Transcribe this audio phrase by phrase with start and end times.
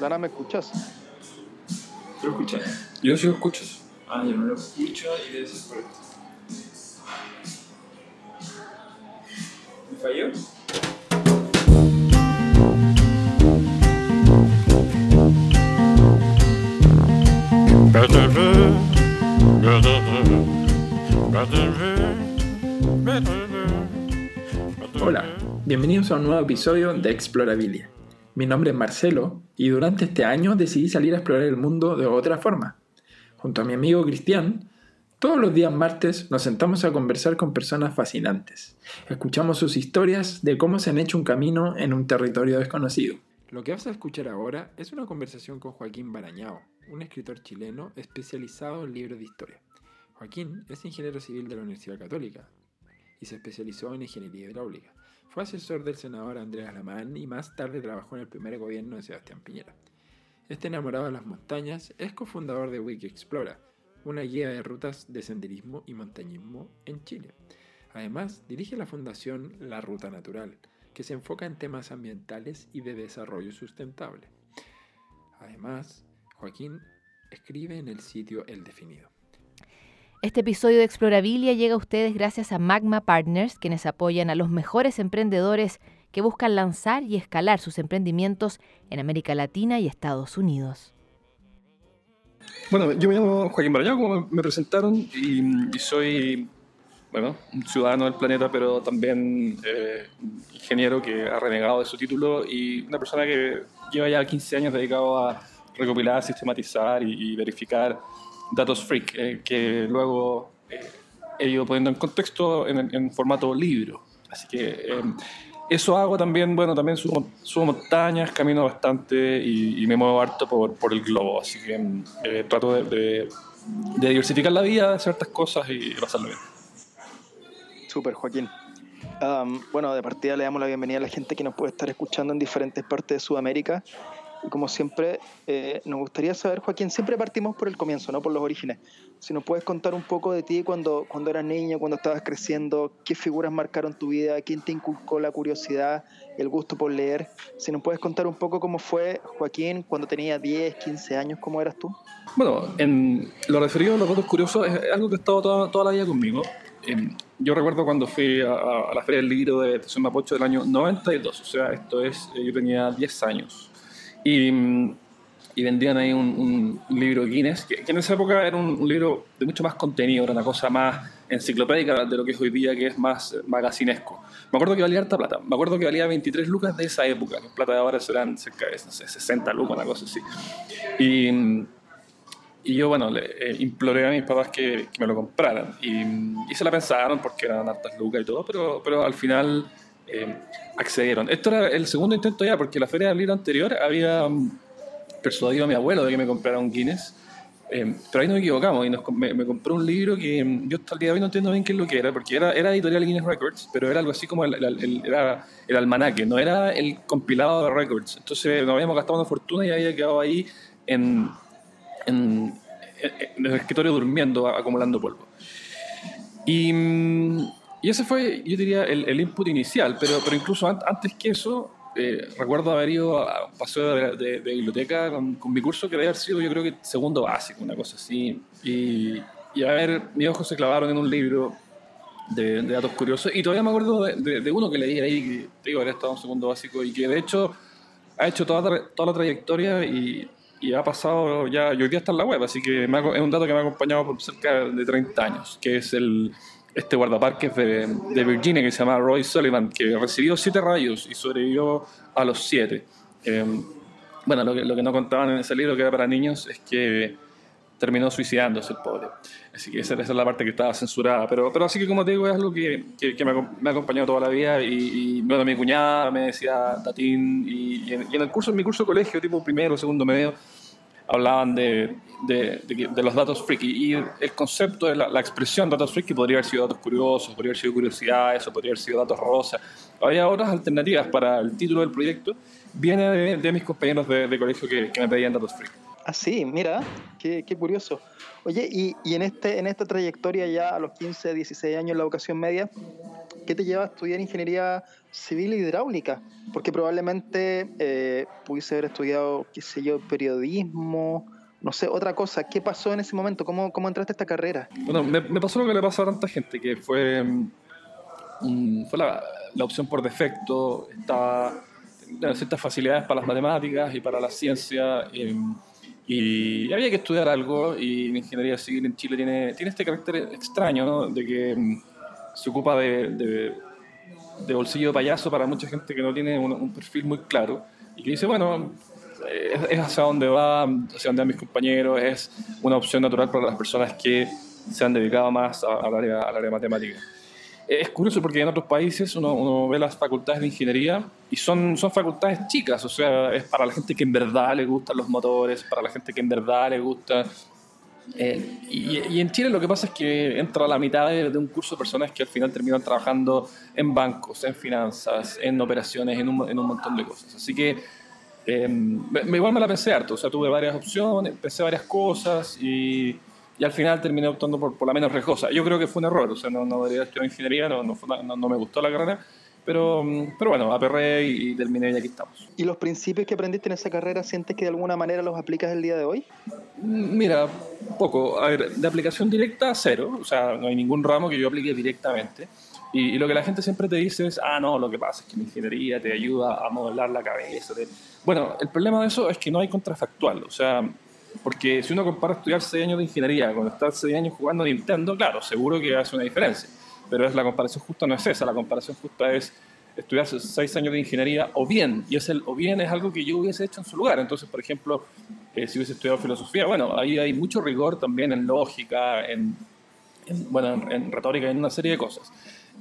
[0.00, 0.70] Dana, ¿me escuchas?
[2.20, 2.90] ¿Tú lo escuchas?
[3.02, 3.64] Yo sí lo escucho.
[4.08, 5.98] Ah, yo no lo escucho y debe ser por esto.
[9.90, 10.32] ¿Me falló?
[25.00, 25.24] Hola,
[25.64, 27.91] bienvenidos a un nuevo episodio de Explorabilia.
[28.34, 32.06] Mi nombre es Marcelo y durante este año decidí salir a explorar el mundo de
[32.06, 32.78] otra forma.
[33.36, 34.70] Junto a mi amigo Cristian,
[35.18, 38.78] todos los días martes nos sentamos a conversar con personas fascinantes.
[39.10, 43.16] Escuchamos sus historias de cómo se han hecho un camino en un territorio desconocido.
[43.50, 47.92] Lo que vas a escuchar ahora es una conversación con Joaquín Barañao, un escritor chileno
[47.96, 49.60] especializado en libros de historia.
[50.14, 52.48] Joaquín es ingeniero civil de la Universidad Católica
[53.20, 54.90] y se especializó en ingeniería hidráulica.
[55.32, 59.02] Fue asesor del senador Andrés Alamán y más tarde trabajó en el primer gobierno de
[59.02, 59.74] Sebastián Piñera.
[60.50, 63.58] Este enamorado de las montañas es cofundador de Wiki Explora,
[64.04, 67.32] una guía de rutas de senderismo y montañismo en Chile.
[67.94, 70.58] Además, dirige la fundación La Ruta Natural,
[70.92, 74.28] que se enfoca en temas ambientales y de desarrollo sustentable.
[75.40, 76.04] Además,
[76.36, 76.78] Joaquín
[77.30, 79.11] escribe en el sitio El Definido.
[80.22, 84.48] Este episodio de Explorabilia llega a ustedes gracias a Magma Partners, quienes apoyan a los
[84.48, 85.80] mejores emprendedores
[86.12, 90.94] que buscan lanzar y escalar sus emprendimientos en América Latina y Estados Unidos.
[92.70, 96.48] Bueno, yo me llamo Joaquín Barañao, como me presentaron, y, y soy,
[97.10, 100.06] bueno, un ciudadano del planeta, pero también eh,
[100.52, 104.72] ingeniero que ha renegado de su título y una persona que lleva ya 15 años
[104.72, 105.42] dedicado a
[105.76, 107.98] recopilar, sistematizar y, y verificar
[108.52, 110.90] datos freak, eh, que luego eh,
[111.38, 114.02] he ido poniendo en contexto en, formato libro.
[114.30, 115.02] Así que eh,
[115.70, 120.74] eso hago también, bueno, también subo, subo montañas, camino bastante y, me muevo harto por,
[120.74, 121.40] por el globo.
[121.40, 123.28] Así que trato de,
[123.96, 126.38] diversificar la vida, de ciertas cosas y pasarlo bien.
[127.88, 128.48] Súper, Joaquín.
[129.72, 132.32] Bueno, de partida le damos la bienvenida a la gente que nos puede estar escuchando
[132.32, 133.84] en diferentes partes de Sudamérica.
[134.50, 138.42] Como siempre, eh, nos gustaría saber, Joaquín, siempre partimos por el comienzo, no por los
[138.42, 138.78] orígenes.
[139.18, 142.92] Si nos puedes contar un poco de ti cuando, cuando eras niño, cuando estabas creciendo,
[143.04, 146.04] qué figuras marcaron tu vida, quién te inculcó la curiosidad
[146.38, 147.28] el gusto por leer.
[147.56, 151.60] Si nos puedes contar un poco cómo fue, Joaquín, cuando tenía 10, 15 años, ¿cómo
[151.60, 151.94] eras tú?
[152.36, 155.84] Bueno, en lo referido a los datos curiosos, es algo que ha estado toda, toda
[155.86, 156.42] la vida conmigo.
[157.38, 161.40] Yo recuerdo cuando fui a, la Feria del Libro de Estación Mapocho del año 92,
[161.40, 163.71] o sea, esto es, yo tenía 10 años.
[164.24, 164.50] Y,
[165.54, 168.88] y vendían ahí un, un libro Guinness, que, que, en esa época era un, un,
[168.88, 172.50] libro de mucho más contenido, era una cosa más enciclopédica de lo que es hoy
[172.50, 174.22] día, que es más magacinesco.
[174.50, 177.40] Me acuerdo que valía harta plata, me acuerdo que valía 23 lucas de esa época,
[177.40, 180.20] que plata de ahora serán cerca de no sé, 60 lucas, una cosa así.
[180.98, 181.28] Y,
[182.64, 185.76] y yo, bueno, le eh, imploré a mis papás que, que me lo compraran.
[185.82, 186.02] Y,
[186.50, 189.66] y, se la pensaron porque eran hartas lucas y todo, pero, pero al final
[190.12, 190.34] eh,
[190.76, 191.30] accedieron.
[191.30, 194.50] Esto era el segundo intento ya, porque la feria del libro anterior había um,
[195.22, 197.14] persuadido a mi abuelo de que me comprara un Guinness.
[197.70, 200.76] Eh, pero ahí nos equivocamos y nos, me, me, compró un libro que um, yo
[200.76, 202.52] hasta el día de hoy no entiendo bien qué es lo que era, porque era,
[202.52, 206.26] era editorial Guinness Records, pero era algo así como el, el, el, era el almanaque,
[206.26, 208.18] no era el compilado de records.
[208.18, 210.46] Entonces nos habíamos gastado una fortuna y había quedado ahí
[210.86, 211.30] en,
[212.04, 212.52] en,
[213.02, 215.26] en el escritorio durmiendo, acumulando polvo.
[216.44, 216.72] Y,
[217.82, 221.30] y, ese fue, yo diría, el, el input inicial, pero, pero incluso an antes que
[221.30, 225.60] eso, eh, recuerdo haber ido a un paseo de, de, de biblioteca con, con, mi
[225.60, 228.40] curso, que debe haber sido, yo creo que segundo básico, una cosa así.
[228.62, 229.20] Y,
[229.54, 231.52] y a ver, mis ojos se clavaron en un libro
[232.30, 233.32] de, de datos curiosos.
[233.34, 236.18] Y todavía me acuerdo de, uno que leí ahí, que te digo, había estado en
[236.18, 237.52] segundo básico, y que de hecho
[238.16, 240.28] ha hecho toda, toda la trayectoria y
[240.62, 243.00] y ha pasado ya, y hoy día está en la web, así que me ha,
[243.00, 246.32] es un dato que me ha acompañado por cerca de 30 años, que es el,
[246.74, 251.14] este guardaparques de, de Virginia que se llama Roy Sullivan, que recibió 7 rayos y
[251.14, 251.84] sobrevivió
[252.14, 252.84] a los 7.
[253.24, 253.44] Eh,
[254.24, 256.60] bueno, lo que, lo que no contaban en ese libro que era para niños es
[256.60, 257.16] que
[257.78, 259.08] terminó suicidándose el pobre.
[259.52, 261.26] Así que esa, esa, es la parte que estaba censurada.
[261.26, 263.72] Pero, pero así que como te digo, es algo que, que, que me, me, ha,
[263.72, 264.62] acompañado toda la vida.
[264.62, 267.44] Y, y, bueno, mi cuñada me decía Tatín.
[267.46, 270.04] Y, y, en, y, en, el curso, en mi curso de colegio, tipo primero, segundo
[270.04, 270.32] medio,
[271.08, 271.96] hablaban de,
[272.26, 273.70] de, de, de los datos freaky.
[273.70, 277.50] Y el concepto de la, la, expresión datos freaky podría haber sido datos curiosos, podría
[277.50, 279.60] haber sido curiosidades, o podría haber sido datos rosas.
[280.00, 282.32] Había otras alternativas para el título del proyecto.
[282.74, 285.74] Viene de, mis compañeros de, colegio que, que me pedían datos freaky.
[286.04, 286.82] Ah, sí, mira,
[287.18, 288.00] qué, qué curioso.
[288.44, 291.98] Oye, y, y, en, este, en esta trayectoria ya a los 15, 16 años en
[291.98, 292.68] la educación media,
[293.46, 294.82] ¿qué te lleva a estudiar ingeniería
[295.12, 296.20] civil y hidráulica?
[296.52, 301.30] Porque probablemente eh, pudiese haber estudiado, qué sé yo, periodismo,
[301.62, 302.44] no sé, otra cosa.
[302.44, 303.44] ¿Qué pasó en ese momento?
[303.44, 304.68] ¿Cómo, cómo entraste a esta carrera?
[304.80, 307.22] Bueno, me, pasó lo que le pasó a tanta gente, que fue,
[308.40, 309.22] um, fue la,
[309.54, 311.52] la, opción por defecto, estaba
[312.34, 315.04] ciertas facilidades para las matemáticas y para la ciencia.
[315.12, 315.34] Eh,
[316.08, 320.16] y había que estudiar algo y la ingeniería civil en Chile tiene, tiene este carácter
[320.32, 321.06] extraño, ¿no?
[321.06, 321.80] De que um,
[322.34, 323.54] se ocupa de,
[324.46, 327.64] de, bolsillo de payaso para mucha gente que no tiene un perfil muy claro
[327.96, 328.72] y que dice, bueno,
[329.30, 332.30] es, hacia donde va, hacia donde van mis compañeros, es
[332.62, 334.28] una opción natural para las personas que
[334.70, 336.98] se han dedicado más al área, área matemática.
[337.66, 341.76] Es curioso porque en otros países uno, uno, ve las facultades de ingeniería y son,
[341.76, 345.08] son facultades chicas, o sea, es para la gente que en verdad le gustan los
[345.08, 347.24] motores, para la gente que en verdad le gusta
[348.16, 351.30] eh, y, y, en Chile lo que pasa es que entra a la mitad de,
[351.30, 355.60] de, un curso de personas que al final terminan trabajando en bancos, en finanzas, en
[355.60, 357.34] operaciones, en un, en un montón de cosas.
[357.36, 357.76] Así que
[358.46, 362.58] eh, me, igual me la pensé harto, o sea, tuve varias opciones, pensé varias cosas
[362.60, 363.16] y,
[363.58, 365.50] y al final terminé optando por, por, la menos riesgosa.
[365.50, 367.96] Yo creo que fue un error, o sea, no, no debería estudiar ingeniería, no, no,
[368.22, 369.24] no, no me gustó la carrera,
[369.64, 370.04] pero,
[370.38, 372.48] pero bueno, aperré y, y, terminé y aquí estamos.
[372.56, 375.70] ¿Y los principios que aprendiste en esa carrera sientes que de alguna manera los aplicas
[375.70, 376.24] el día de hoy?
[376.82, 377.46] Mira,
[377.96, 378.40] poco.
[378.40, 380.18] A ver, de aplicación directa, cero.
[380.20, 382.48] O sea, no hay ningún ramo que yo aplique directamente.
[382.92, 385.22] Y, y, lo que la gente siempre te dice es, ah, no, lo que pasa
[385.22, 387.72] es que la ingeniería te ayuda a modelar la cabeza.
[387.72, 387.86] Te...
[388.24, 390.44] Bueno, el problema de eso es que no hay contrafactual.
[390.44, 390.88] O sea,
[391.42, 394.66] porque si uno compara estudiar 6 años de ingeniería con estar 6 años jugando a
[394.66, 396.68] Nintendo, claro, seguro que hace una diferencia.
[397.10, 398.44] Pero es la comparación justa no es esa.
[398.46, 399.52] La comparación justa es
[399.96, 402.04] estudiar 6 años de ingeniería o bien.
[402.08, 404.18] Y es el o bien es algo que yo hubiese hecho en su lugar.
[404.18, 405.04] Entonces, por ejemplo,
[405.54, 409.56] eh, si hubiese estudiado filosofía, bueno, ahí hay mucho rigor también en lógica, en,
[410.26, 412.32] en bueno, en, en, retórica, en una serie de cosas.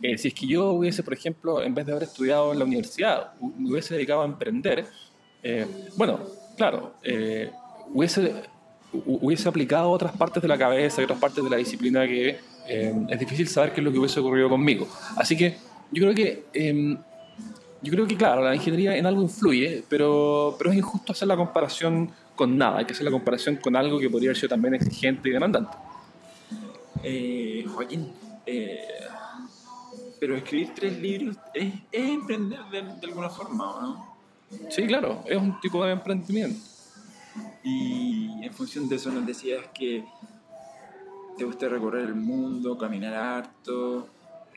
[0.01, 2.65] Eh, si es que yo hubiese, por ejemplo, en vez de haber estudiado en la
[2.65, 4.88] universidad, me hubiese dedicado a emprender,
[5.43, 6.19] eh, bueno,
[6.57, 7.51] claro, eh,
[7.93, 8.33] hubiese,
[8.93, 13.19] hubiese aplicado otras partes de la cabeza y otras partes de la disciplina que es
[13.19, 14.88] difícil saber qué es lo que hubiese ocurrido conmigo.
[15.17, 15.57] Así que
[15.91, 16.97] yo creo que em,
[17.81, 21.35] yo creo que, claro, la ingeniería en algo influye, pero, pero es injusto hacer la
[21.35, 22.77] comparación con nada.
[22.77, 25.75] Hay que hacer la comparación con algo que podría haber sido también exigente y demandante.
[27.03, 28.11] Eh, Joaquín,
[28.45, 28.88] eh,
[30.19, 34.10] pero escribir tres libros es, es emprender de, de, alguna forma, ¿o no?
[34.69, 36.59] Sí, claro, es un tipo de emprendimiento.
[37.63, 40.03] Y en función de eso nos decías que
[41.38, 44.09] te gusta recorrer el mundo, caminar harto,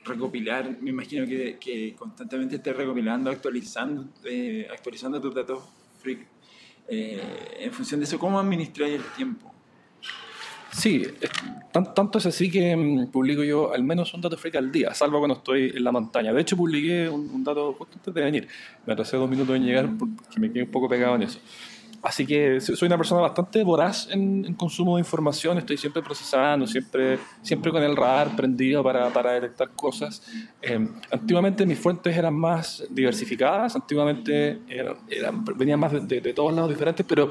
[0.04, 5.62] recopilar, me imagino que, que constantemente estés recopilando, actualizando, eh, actualizando tus datos
[6.02, 6.26] freak.
[6.88, 9.53] Eh, en función de eso, ¿cómo administrar el tiempo?
[10.74, 11.06] Sí,
[11.72, 15.18] tanto es así que um, publico yo al menos un dato freak al día, salvo
[15.18, 16.32] cuando estoy en la montaña.
[16.32, 18.48] De hecho, publiqué un, un dato justo antes de venir.
[18.84, 21.38] Me atrasé dos minutos en llegar porque me quedé un poco pegado en eso.
[22.02, 26.66] Así que soy una persona bastante voraz en, en, consumo de información, estoy siempre procesando,
[26.66, 30.22] siempre, siempre con el radar prendido para, para detectar cosas.
[30.60, 36.34] Eh, antiguamente mis fuentes eran más diversificadas, antiguamente eran, eran, venían más de, de, de,
[36.34, 37.30] todos lados diferentes, pero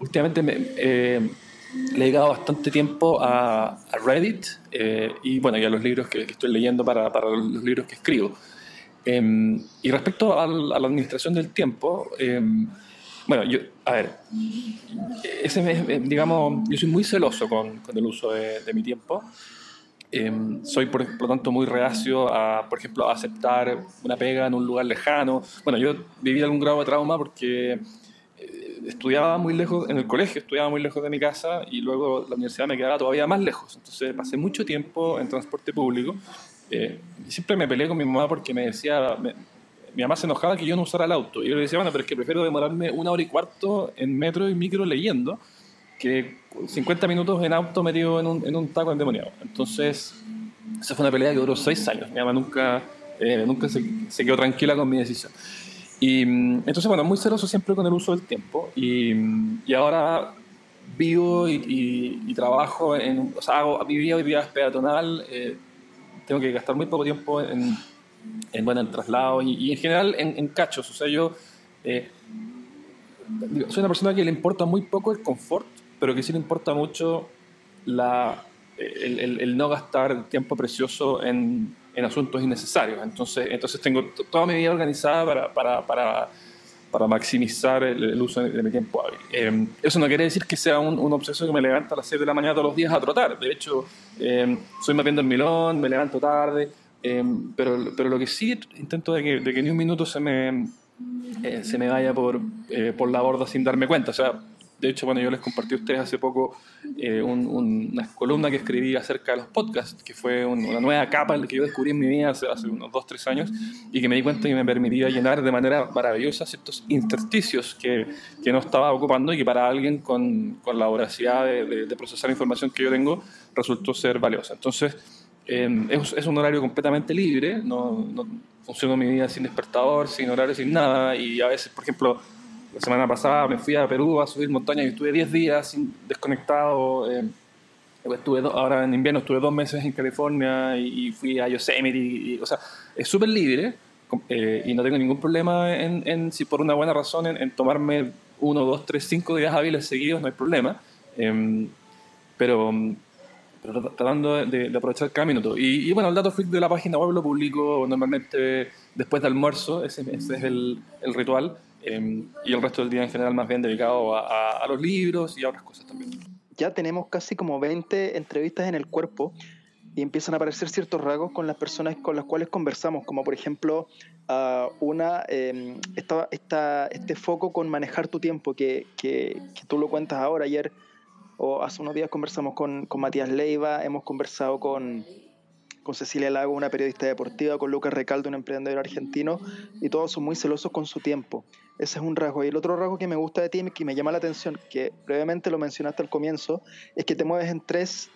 [0.00, 1.30] últimamente me, eh,
[1.74, 6.08] le he dedicado bastante tiempo a, a Reddit eh, y bueno, y a los libros
[6.08, 8.36] que, que estoy leyendo para, para, los libros que escribo.
[9.04, 12.40] Eh, y respecto al, a la administración del tiempo, eh,
[13.26, 14.10] bueno, yo, a ver,
[15.42, 19.22] ese, digamos, yo soy muy celoso con, con el uso de, de mi tiempo.
[20.10, 24.46] Eh, soy, por, por, lo tanto, muy reacio a, por ejemplo, a aceptar una pega
[24.46, 25.42] en un lugar lejano.
[25.62, 27.78] Bueno, yo viví algún grado de trauma porque
[28.86, 32.34] estudiaba muy lejos, en el colegio estudiaba muy lejos de mi casa y luego la
[32.34, 33.76] universidad me quedaba todavía más lejos.
[33.76, 36.14] Entonces pasé mucho tiempo en transporte público.
[36.70, 39.34] Eh, y siempre me peleé con mi mamá porque me decía, me,
[39.94, 41.42] mi mamá se enojaba que yo no usara el auto.
[41.42, 44.16] Y yo le decía, bueno, pero es que prefiero demorarme una hora y cuarto en
[44.18, 45.38] metro y micro leyendo
[45.98, 49.32] que 50 minutos en auto metido en un, en un taco endemoniado.
[49.42, 50.14] Entonces,
[50.80, 52.08] esa fue una pelea que duró seis años.
[52.10, 52.82] Mi mamá nunca,
[53.18, 55.32] eh, nunca se, se, quedó tranquila con mi decisión.
[56.00, 58.70] Y entonces, bueno, muy celoso siempre con el uso del tiempo.
[58.76, 59.12] Y,
[59.66, 60.32] y ahora
[60.96, 65.56] vivo y, trabajo en, o sea, hago, mi vida peatonal, eh,
[66.26, 67.76] tengo que gastar muy poco tiempo en
[68.52, 70.90] en, bueno, en traslados y, y, en general en, cachos.
[70.90, 71.34] O sea, yo
[71.84, 72.08] eh,
[73.68, 75.66] soy una persona que le importa muy poco el confort,
[76.00, 77.28] pero que sí le importa mucho
[77.84, 78.44] la,
[78.76, 83.00] el, el no gastar tiempo precioso en, en, asuntos innecesarios.
[83.02, 86.28] Entonces, entonces tengo toda mi vida organizada para, para, para,
[86.90, 89.18] para maximizar el, uso de, mi tiempo hábil.
[89.32, 92.06] Eh, eso no quiere decir que sea un, un, obseso que me levanta a las
[92.06, 93.38] 6 de la mañana todos los días a trotar.
[93.38, 93.86] De hecho,
[94.18, 96.70] eh, soy más bien milón, me levanto tarde,
[97.02, 97.24] eh,
[97.56, 100.68] pero, pero lo que sí intento de que, de que ni un minuto se me,
[101.62, 102.40] se me vaya por,
[102.96, 104.10] por la borda sin darme cuenta.
[104.10, 104.40] O sea,
[104.80, 106.56] de hecho, bueno, yo les compartí a ustedes hace poco
[106.98, 111.56] eh, una columna que escribí acerca de los podcasts, que fue una nueva capa que
[111.56, 113.50] yo descubrí en mi vida hace, hace unos dos, tres años
[113.92, 118.06] y que me di cuenta que me permitía llenar de manera maravillosa ciertos intersticios que,
[118.42, 122.70] que no estaba ocupando y que para alguien con, con la voracidad de, procesar información
[122.70, 123.24] que yo tengo
[123.56, 124.54] resultó ser valiosa.
[124.54, 124.96] Entonces,
[125.44, 128.28] es, es, un horario completamente libre, no, no
[128.62, 132.20] funciono mi vida sin despertador, sin horario, sin nada y a veces, por ejemplo,
[132.74, 137.10] la semana pasada me fui a Perú a subir montañas y estuve 10 días desconectado.
[137.10, 137.24] Eh,
[138.04, 141.98] estuve ahora en invierno estuve dos meses en California y, fui a Yosemite.
[141.98, 142.58] Y, o sea,
[142.94, 143.74] es súper libre
[144.28, 148.12] eh, y no tengo ningún problema en, en, si por una buena razón, en, tomarme
[148.40, 150.80] uno, dos, tres, cinco días hábiles seguidos, no hay problema.
[151.16, 151.68] Em,
[152.36, 152.72] pero,
[153.62, 155.56] pero, tratando de, aprovechar cada minuto.
[155.58, 159.84] Y, bueno, el dato freak de la página web lo publico normalmente después de almuerzo,
[159.84, 161.56] ese, ese es el, el ritual.
[161.82, 165.38] Em, y el resto del día en general más bien dedicado a, a, los libros
[165.38, 166.10] y a otras cosas también.
[166.56, 169.32] Ya tenemos casi como 20 entrevistas en el cuerpo
[169.94, 173.34] y empiezan a aparecer ciertos rasgos con las personas con las cuales conversamos, como por
[173.34, 173.88] ejemplo
[174.28, 179.78] uh, una, eh, esta, esta, este foco con manejar tu tiempo, que, que, que, tú
[179.78, 180.72] lo cuentas ahora, ayer
[181.36, 185.04] o hace unos días conversamos con, con Matías Leiva, hemos conversado con
[185.88, 189.40] con Cecilia Lago, una periodista deportiva, con Lucas Recaldo, un emprendedor argentino,
[189.80, 191.46] y todos son muy celosos con su tiempo.
[191.78, 192.44] Ese es un rasgo.
[192.44, 194.92] Y el otro rasgo que me gusta de ti, que me llama la atención, que
[195.06, 196.60] brevemente lo mencionaste al comienzo,
[196.94, 198.10] es que te mueves en tres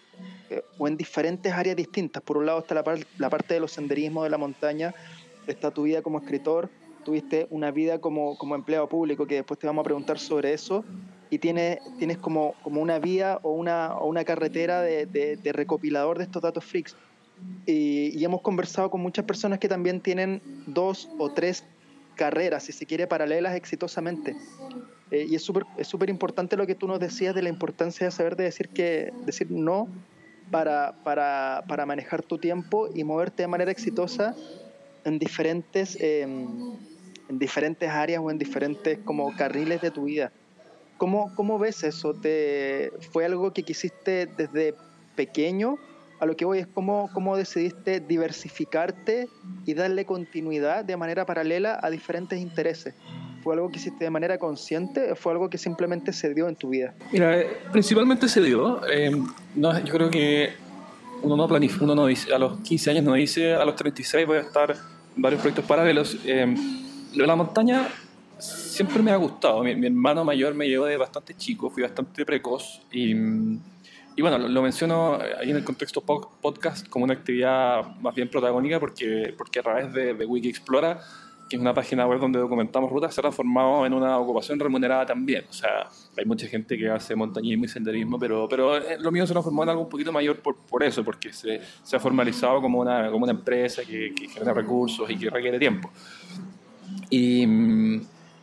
[0.50, 2.22] eh, o en diferentes áreas distintas.
[2.22, 4.94] Por un lado está la, parte de los senderismos de la montaña,
[5.46, 6.68] está tu vida como escritor,
[7.06, 10.84] tuviste una vida como, empleado público, que después te vamos a preguntar sobre eso,
[11.30, 11.78] y tienes,
[12.20, 16.94] como, una vía o una, carretera de, de recopilador de estos datos freaks
[17.66, 21.64] y, hemos conversado con muchas personas que también tienen dos o tres
[22.14, 24.36] carreras, si se quiere, paralelas exitosamente.
[25.10, 28.06] Eh, y es súper es super importante lo que tú nos decías de la importancia
[28.06, 29.88] de saber de decir, que, decir no
[30.50, 34.34] para, para, para manejar tu tiempo y moverte de manera exitosa
[35.04, 36.46] en diferentes, em,
[37.28, 40.32] en diferentes áreas o en diferentes como carriles de tu vida.
[40.98, 42.14] ¿Cómo, cómo ves eso?
[42.14, 44.74] ¿Te, ¿Fue algo que quisiste desde
[45.16, 45.78] pequeño
[46.22, 49.28] a lo que voy es cómo, cómo decidiste diversificarte
[49.66, 52.94] y darle continuidad de manera paralela a diferentes intereses.
[53.42, 56.54] ¿Fue algo que hiciste de manera consciente o fue algo que simplemente se dio en
[56.54, 56.94] tu vida?
[57.10, 58.86] Mira, eh, principalmente se dio.
[58.88, 59.10] Eh,
[59.56, 60.52] no, yo creo que
[61.22, 64.24] uno no planifica, uno no dice, a los 15 años no dice, a los 36
[64.24, 64.70] voy a estar
[65.16, 66.18] en varios proyectos paralelos.
[66.24, 66.54] Eh,
[67.16, 67.88] la montaña
[68.38, 69.64] siempre me ha gustado.
[69.64, 73.12] Mi, mi, hermano mayor me llevó de bastante chico, fui bastante precoz y
[74.16, 78.78] y bueno, lo, menciono ahí en el contexto podcast como una actividad más bien protagónica
[78.78, 81.00] porque, porque a través de, de Wiki Explora,
[81.48, 85.06] que es una página web donde documentamos rutas, se ha transformado en una ocupación remunerada
[85.06, 85.44] también.
[85.48, 89.26] O sea, hay mucha gente que hace montañismo y senderismo, pero, pero eh, lo mío
[89.26, 92.60] se transformó en algo un poquito mayor por, por eso, porque se, se, ha formalizado
[92.60, 95.90] como una, como una empresa que, que genera recursos y que requiere tiempo.
[97.10, 97.44] Y,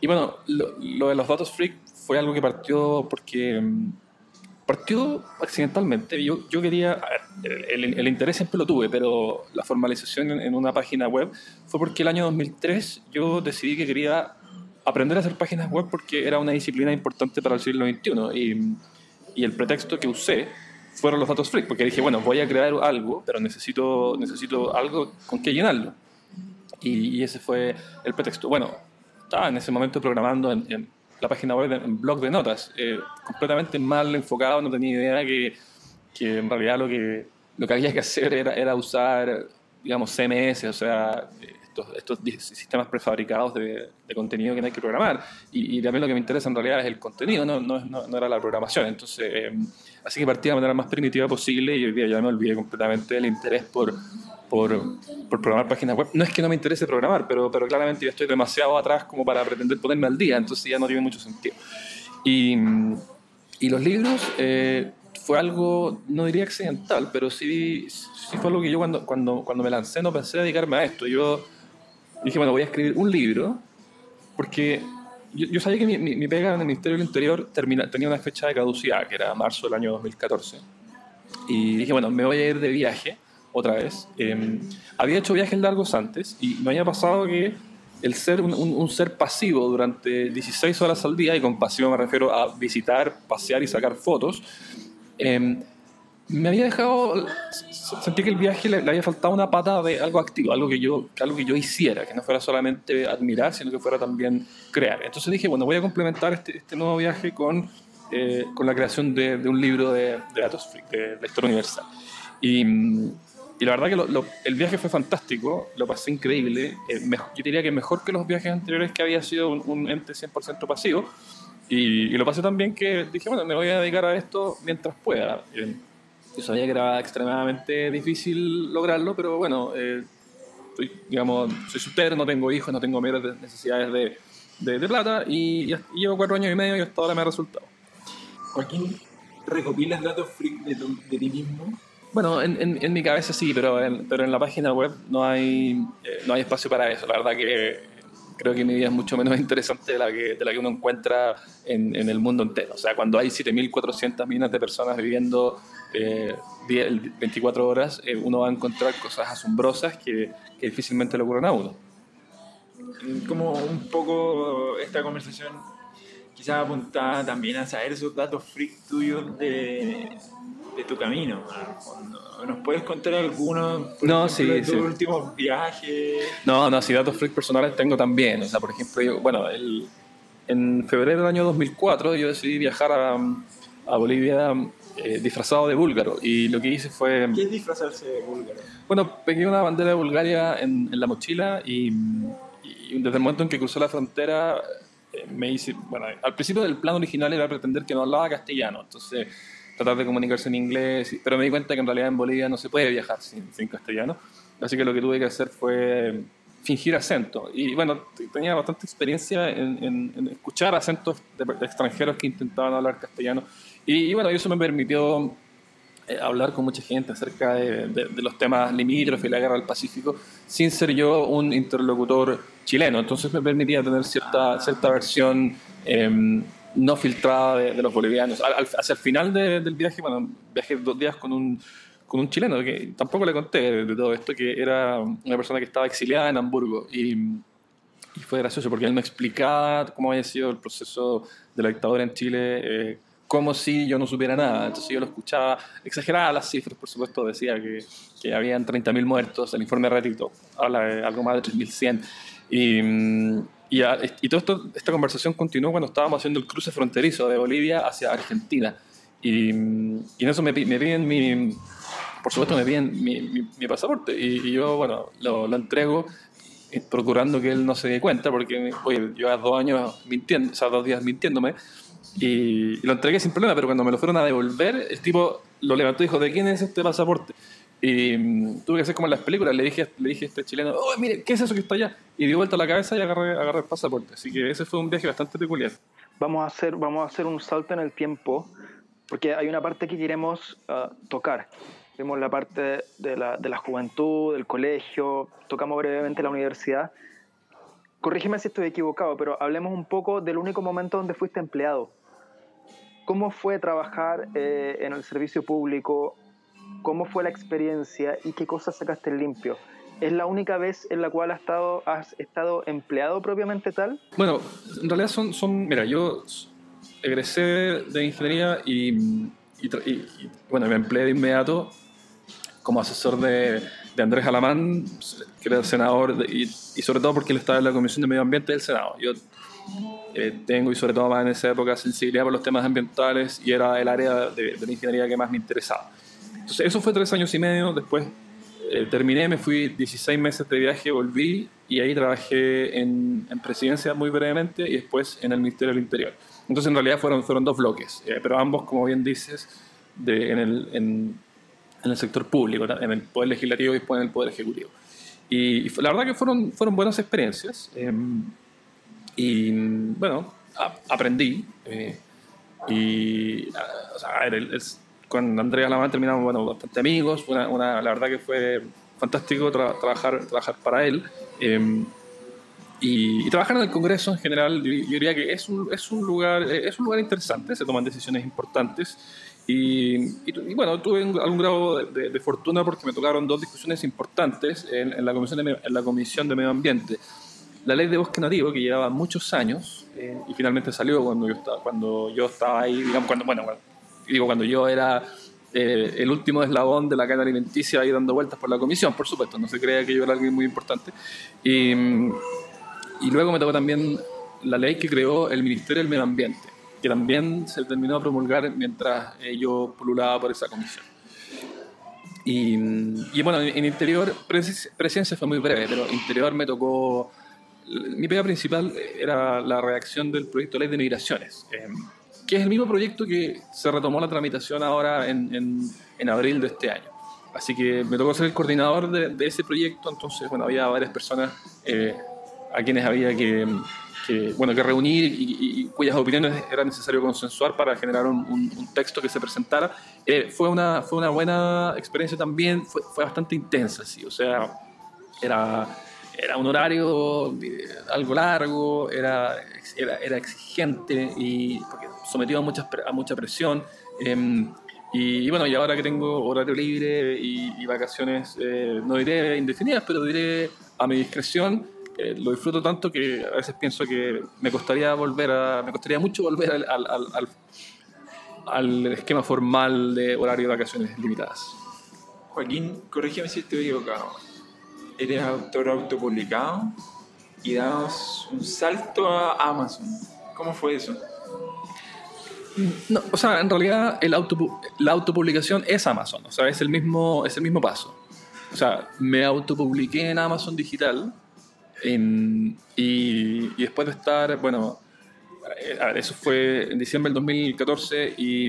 [0.00, 3.60] y bueno, lo, lo de los datos freak fue algo que partió porque
[4.70, 6.22] partió accidentalmente.
[6.22, 7.00] Yo, quería,
[7.42, 11.32] el, interés siempre lo tuve, pero la formalización en, una página web
[11.66, 14.34] fue porque el año 2003 yo decidí que quería
[14.84, 18.78] aprender a hacer páginas web porque era una disciplina importante para el siglo XXI.
[19.34, 20.46] Y, el pretexto que usé
[20.94, 25.14] fueron los datos freak, porque dije, bueno, voy a crear algo, pero necesito, necesito algo
[25.26, 25.94] con que llenarlo.
[26.80, 27.74] Y, ese fue
[28.04, 28.48] el pretexto.
[28.48, 28.70] Bueno,
[29.24, 30.88] estaba en ese momento programando en
[31.20, 35.54] la página web en blog de notas, eh, completamente mal enfocado, no tenía idea que,
[36.14, 37.26] que, en realidad lo que,
[37.58, 39.46] lo que había que hacer era, era usar,
[39.82, 41.28] digamos, CMS, o sea,
[41.64, 45.24] estos, estos sistemas prefabricados de, de, contenido que no hay que programar.
[45.52, 48.16] Y, y, también lo que me interesa en realidad es el contenido, no, no, no
[48.16, 48.86] era la programación.
[48.86, 49.52] Entonces, eh,
[50.04, 52.54] así que partí de la manera más primitiva posible y hoy día ya me olvidé
[52.54, 53.94] completamente del interés por
[54.50, 56.08] por, por, programar páginas web.
[56.12, 59.24] No es que no me interese programar, pero, pero claramente yo estoy demasiado atrás como
[59.24, 61.54] para pretender ponerme al día, entonces ya no tiene mucho sentido.
[62.24, 62.56] Y,
[63.60, 64.90] y los libros eh,
[65.24, 69.64] fue algo, no diría accidental, pero sí, sí fue algo que yo cuando, cuando, cuando
[69.64, 71.06] me lancé no pensé dedicarme a esto.
[71.06, 71.46] Yo
[72.24, 73.58] dije, bueno, voy a escribir un libro,
[74.36, 74.82] porque
[75.34, 78.08] yo, yo sabía que mi, mi, mi, pega en el Ministerio del Interior termina, tenía
[78.08, 80.58] una fecha de caducidad, que era marzo del año 2014.
[81.48, 83.16] Y dije, bueno, me voy a ir de viaje
[83.52, 84.08] otra vez.
[84.18, 84.58] Eh,
[84.98, 87.54] había hecho viajes largos antes y me había pasado que
[88.02, 92.32] el ser un, ser pasivo durante 16 horas al día, y con pasivo me refiero
[92.32, 94.42] a visitar, pasear y sacar fotos,
[95.18, 95.60] em,
[96.32, 97.26] me había dejado,
[97.70, 101.08] sentí que el viaje le, había faltado una pata de algo activo, algo que, yo,
[101.20, 105.02] algo que yo hiciera, que no fuera solamente admirar, sino que fuera también crear.
[105.04, 107.68] Entonces dije, bueno, voy a complementar este, este nuevo viaje con,
[108.12, 111.84] eh, con la creación de, de, un libro de, de datos de historia universal.
[112.40, 112.64] Y,
[113.60, 116.78] y la verdad que el viaje fue fantástico, lo pasé increíble.
[116.88, 120.66] Eh, yo diría que mejor que los viajes anteriores que había sido un, ente 100%
[120.66, 121.04] pasivo.
[121.68, 124.56] Y, y, lo pasé tan bien que dije, bueno, me voy a dedicar a esto
[124.64, 125.44] mientras pueda.
[126.40, 130.02] Yo sabía que era extremadamente difícil lograrlo, pero bueno, eh,
[130.74, 135.66] soy, digamos, soy soltero, no tengo hijos, no tengo mayores necesidades de, de, plata y,
[135.94, 137.66] llevo cuatro años y medio y hasta ahora me ha resultado.
[138.54, 138.98] Joaquín,
[139.46, 140.76] ¿recopilas datos freak de,
[141.10, 141.78] de ti mismo?
[142.14, 145.72] Bueno, en, en, mi cabeza sí, pero en, pero en la página web no hay,
[146.04, 147.06] eh, no hay espacio para eso.
[147.06, 147.80] La verdad que
[148.38, 150.70] creo que mi vida es mucho menos interesante de la que, de la que uno
[150.70, 152.72] encuentra en, en el mundo entero.
[152.74, 155.60] O sea, cuando hay 7.400 millones de personas viviendo
[155.92, 156.36] eh,
[156.68, 161.52] 24 horas, eh, uno va a encontrar cosas asombrosas que, que difícilmente le ocurren a
[161.52, 161.74] uno.
[163.26, 165.52] Como un poco esta conversación
[166.34, 170.08] quizás apuntada también a saber esos datos freak tuyos de,
[170.76, 171.42] de tu camino.
[172.46, 176.24] ¿Nos puedes contar algunos no, de tus últimos viajes?
[176.46, 178.40] No, no, sí, datos freak personales tengo también.
[178.42, 179.86] O sea, por ejemplo, yo, bueno, el,
[180.48, 183.18] en febrero del año 2004 yo decidí viajar a,
[183.86, 184.54] a Bolivia
[184.96, 186.18] eh, disfrazado de búlgaro.
[186.22, 187.28] Y lo que hice fue...
[187.34, 188.60] ¿Qué es disfrazarse de búlgaro?
[188.86, 191.92] Bueno, pegué una bandera de Bulgaria en, en la mochila y,
[192.62, 194.60] y, desde el momento en que cruzó la frontera
[195.12, 195.74] eh, me hice...
[195.88, 199.28] Bueno, al principio del plan original era pretender que no hablaba castellano, entonces
[199.76, 202.58] tratar de comunicarse en inglés, pero me di cuenta que en realidad en Bolivia no
[202.58, 204.16] se puede viajar sin, sin castellano.
[204.60, 206.20] Así que lo que tuve que hacer fue
[206.62, 207.50] fingir acento.
[207.54, 212.98] Y bueno, tenía bastante experiencia en, en, escuchar acentos de, de, extranjeros que intentaban hablar
[212.98, 213.42] castellano.
[213.86, 215.34] Y, y bueno, eso me permitió
[216.08, 219.54] eh, hablar con mucha gente acerca de, de, de, los temas limítrofes y la guerra
[219.54, 222.98] del Pacífico, sin ser yo un interlocutor chileno.
[222.98, 226.42] Entonces me permitía tener cierta, cierta versión eh,
[226.74, 228.40] no filtrada de, los bolivianos.
[228.40, 231.60] Al, hacia el final del viaje, bueno, viajé dos días con un,
[232.06, 235.64] con un chileno, que tampoco le conté de todo esto, que era una persona que
[235.66, 236.86] estaba exiliada en Hamburgo.
[236.92, 237.12] Y,
[238.16, 242.02] y fue gracioso porque él me explicaba cómo había sido el proceso de la dictadura
[242.02, 242.60] en Chile.
[242.62, 242.98] Eh,
[243.30, 244.66] como si yo no supiera nada.
[244.66, 247.78] Entonces yo lo escuchaba, exageraba las cifras, por supuesto, decía que,
[248.20, 252.00] que habían 30.000 muertos, el informe Rétito habla de algo más de 3.100.
[252.50, 252.80] Y,
[253.70, 253.84] y,
[254.22, 258.74] y toda esta conversación continuó cuando estábamos haciendo el cruce fronterizo de Bolivia hacia Argentina.
[259.22, 261.54] Y, y en eso me, me piden mi,
[262.24, 266.04] por supuesto me piden mi, mi, mi pasaporte y, yo, bueno, lo, lo, entrego
[266.72, 270.54] eh, procurando que él no se dé cuenta porque, oye, lleva dos años mintiendo, o
[270.56, 271.54] sea, dos días mintiéndome
[272.16, 275.42] y, y, lo entregué sin problema, pero cuando me lo fueron a devolver, el tipo
[275.60, 277.34] lo levantó y dijo, ¿de quién es este pasaporte?
[277.82, 280.44] Y um, tuve que hacer como en las películas, le dije, le dije a este
[280.44, 281.96] chileno, oh, mire, ¿qué es eso que está allá?
[282.18, 284.14] Y dio vuelta la cabeza y agarré, agarré el pasaporte.
[284.14, 285.70] Así que ese fue un viaje bastante peculiar.
[286.18, 288.46] Vamos a hacer, vamos a hacer un salto en el tiempo,
[289.08, 291.48] porque hay una parte que queremos uh, tocar.
[291.96, 296.92] Vimos la parte de la, de la juventud, del colegio, tocamos brevemente la universidad.
[298.02, 301.90] Corrígeme si estoy equivocado, pero hablemos un poco del único momento donde fuiste empleado
[303.10, 306.14] ¿Cómo fue trabajar eh, en el servicio público?
[306.82, 309.56] ¿Cómo fue la experiencia y qué cosas sacaste limpio?
[310.00, 314.00] ¿Es la única vez en la cual has estado, has estado empleado propiamente tal?
[314.16, 314.40] Bueno,
[314.80, 316.22] en realidad son, son mira, yo
[317.02, 318.90] egresé de ingeniería y,
[319.60, 321.68] y, y, bueno, me empleé de inmediato
[322.62, 323.60] como asesor de,
[323.96, 324.84] de Andrés Alamán,
[325.40, 326.46] que era el senador, de, y, y,
[326.82, 328.94] sobre todo porque él estaba en la Comisión de Medio Ambiente del Senado.
[329.00, 329.14] Yo
[330.14, 333.52] eh, tengo y sobre todo más en esa época sensibilidad por los temas ambientales y
[333.52, 335.90] era el área de, de la ingeniería que más me interesaba.
[336.34, 338.06] Entonces eso fue tres años y medio, después
[338.72, 343.94] eh, terminé, me fui 16 meses de viaje, volví y ahí trabajé en, en, presidencia
[343.94, 346.14] muy brevemente y después en el Ministerio del Interior.
[346.48, 349.48] Entonces en realidad fueron, fueron dos bloques, eh, pero ambos, como bien dices,
[349.96, 351.14] de, en, el, en,
[351.82, 354.70] en, el sector público, en el Poder Legislativo y después en el Poder Ejecutivo.
[355.28, 357.72] Y, y la verdad que fueron, fueron buenas experiencias.
[357.74, 357.92] Eh,
[359.20, 361.44] y bueno, a, aprendí.
[361.66, 361.98] Eh,
[362.68, 364.62] y o sea, el, el,
[365.08, 367.24] con Andrea Lamán terminamos bueno, bastante amigos.
[367.28, 368.62] Una, una, la verdad que fue
[368.98, 371.04] fantástico tra trabajar, trabajar para él.
[371.38, 371.84] Eh,
[372.80, 375.90] y, y, trabajar en el Congreso en general, yo, yo diría que es un, es,
[375.92, 378.96] un lugar, es un lugar interesante, se toman decisiones importantes.
[379.46, 383.40] Y, y, y, bueno, tuve algún grado de, de, de, fortuna porque me tocaron dos
[383.40, 386.98] discusiones importantes en, en, la comisión de, en la Comisión de Medio Ambiente.
[387.64, 391.34] La ley de bosque nativo, que llevaba muchos años, eh, y finalmente salió cuando yo
[391.34, 393.44] estaba, cuando yo estaba ahí, digamos, cuando, bueno,
[394.08, 395.02] digo, cuando yo era
[395.52, 399.06] eh, el último eslabón de la cadena alimenticia ahí dando vueltas por la comisión, por
[399.06, 400.92] supuesto, no se crea que yo era alguien muy importante.
[401.44, 403.98] Y, y luego me tocó también
[404.44, 406.48] la ley que creó el Ministerio del Medio Ambiente,
[406.80, 410.84] que también se terminó de promulgar mientras eh, yo pululaba por esa comisión.
[412.24, 412.54] Y,
[413.12, 414.14] y bueno, en interior,
[414.76, 417.10] presencia fue muy breve, pero interior me tocó
[417.70, 421.68] mi pega principal era la redacción del proyecto de ley de migraciones, eh,
[422.26, 426.48] que es el mismo proyecto que se retomó la tramitación ahora en, en, abril de
[426.48, 426.90] este año.
[427.32, 431.32] Así que me tocó ser el coordinador de, ese proyecto, entonces, bueno, había varias personas
[431.64, 431.96] eh,
[432.52, 433.46] a quienes había que,
[434.36, 439.08] bueno, que reunir y, cuyas opiniones era necesario consensuar para generar un, un, texto que
[439.08, 439.70] se presentara.
[440.04, 444.52] Eh, fue, una, fue una buena experiencia también, fue, fue bastante intensa, sí, o sea,
[445.22, 445.68] era
[446.22, 449.36] era un horario eh, algo largo, era,
[449.76, 451.60] era, exigente y
[452.10, 453.64] sometido a, mucha, a mucha presión.
[454.04, 454.52] Em,
[454.92, 460.02] y, bueno, y ahora que tengo horario libre y, vacaciones, eh, no diré indefinidas, pero
[460.02, 464.92] diré a mi discreción, eh, lo disfruto tanto que a veces pienso que me costaría
[464.94, 466.86] volver a, me costaría mucho volver al,
[468.46, 471.40] al esquema formal de horario de vacaciones limitadas.
[472.30, 474.29] Joaquín, corrígeme si estoy equivocado
[475.00, 476.72] eres autor autopublicado
[477.42, 479.86] y das un salto a Amazon.
[480.36, 480.94] ¿Cómo fue eso?
[482.90, 486.68] No, o sea, en realidad el auto, la autopublicación es Amazon, o sea, es el,
[486.68, 487.96] mismo, es el mismo paso.
[488.52, 491.14] O sea, me autopubliqué en Amazon Digital
[491.82, 494.80] y, y, después de estar, bueno,
[495.94, 498.48] eso fue en diciembre del 2014 y,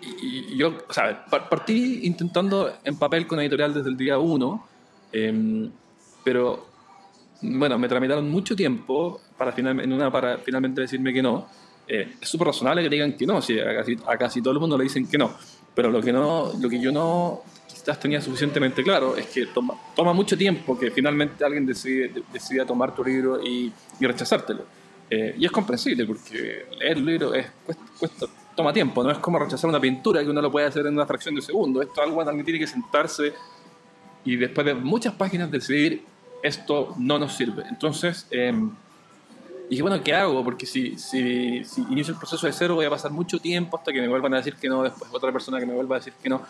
[0.00, 4.69] y, yo, o sea, partí intentando en papel con editorial desde el día 1
[5.12, 5.70] Em,
[6.24, 6.66] pero
[7.42, 11.48] bueno, me tramitaron mucho tiempo para, final, en una, para finalmente decirme que no.
[11.88, 14.60] Eh, es súper razonable que digan que no, si a casi, a casi, todo el
[14.60, 15.32] mundo le dicen que no.
[15.74, 19.74] Pero lo que, no, lo que yo no quizás tenía suficientemente claro es que toma,
[19.96, 24.64] toma mucho tiempo que finalmente alguien decide, decida tomar tu libro y, y rechazártelo.
[25.08, 27.46] Eh, y es comprensible porque leer el libro es,
[27.98, 30.94] cuesta, toma tiempo, no es como rechazar una pintura que uno lo puede hacer en
[30.94, 31.82] una fracción de segundo.
[31.82, 33.32] Esto es algo alguien tiene que sentarse
[34.24, 36.04] y después de muchas páginas decidir
[36.42, 37.64] esto no nos sirve.
[37.68, 38.52] Entonces, eh,
[39.68, 40.42] dije, bueno, ¿qué hago?
[40.44, 43.92] Porque si, si, si, inicio el proceso de cero voy a pasar mucho tiempo hasta
[43.92, 46.14] que me vuelvan a decir que no, después otra persona que me vuelva a decir
[46.22, 46.42] que no.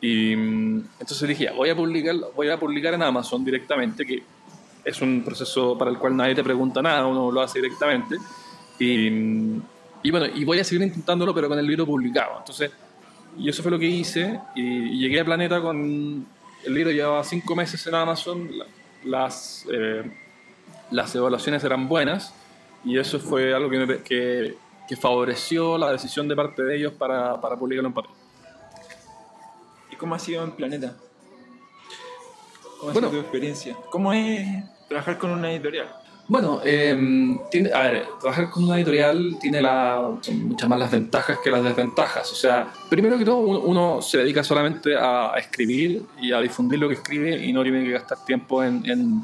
[0.00, 4.22] Y mm, entonces dije, voy a publicar, voy a publicar en Amazon directamente, que
[4.84, 8.16] es un proceso para el cual nadie te pregunta nada, uno lo hace directamente.
[8.78, 9.62] Y, mm,
[10.02, 12.38] y bueno, y voy a seguir intentándolo, pero con el libro publicado.
[12.38, 12.70] Entonces,
[13.38, 16.26] y eso fue lo que hice, y llegué a Planeta con
[16.64, 18.50] el libro llevaba cinco meses en Amazon,
[19.04, 20.02] las, eh,
[20.90, 22.34] las evaluaciones eran buenas
[22.84, 24.56] y eso fue algo que, que,
[24.88, 28.10] que, favoreció la decisión de parte de ellos para, para publicarlo en papel.
[29.90, 30.96] ¿Y cómo ha sido en Planeta?
[32.78, 33.76] ¿Cómo ha sido tu experiencia?
[33.90, 36.03] ¿Cómo es trabajar con una editorial?
[36.26, 41.38] Bueno, em, tiene, a ver, trabajar con una editorial tiene la, muchas más las ventajas
[41.44, 42.32] que las desventajas.
[42.32, 46.88] O sea, primero que todo, uno, se dedica solamente a, escribir y a difundir lo
[46.88, 49.22] que escribe y no tiene que gastar tiempo en, en,